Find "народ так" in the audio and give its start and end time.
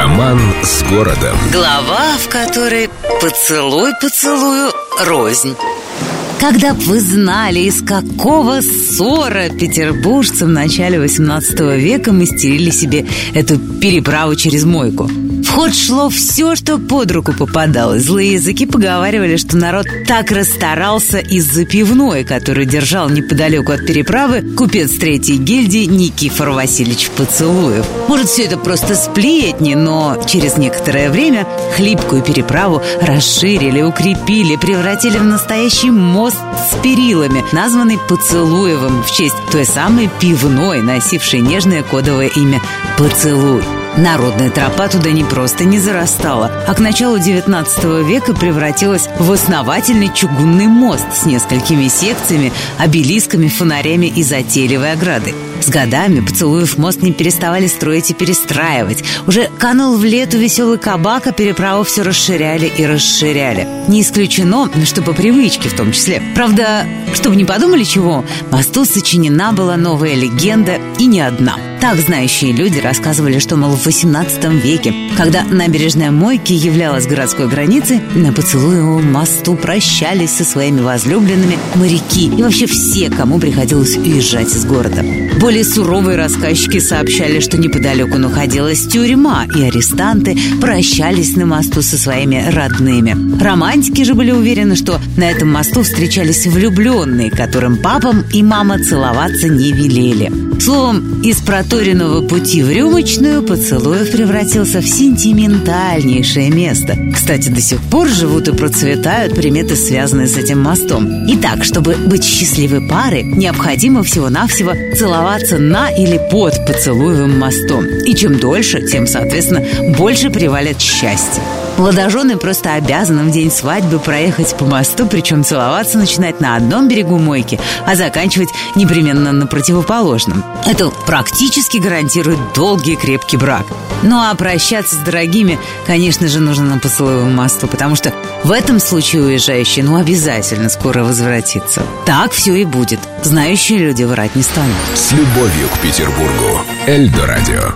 19.56-20.30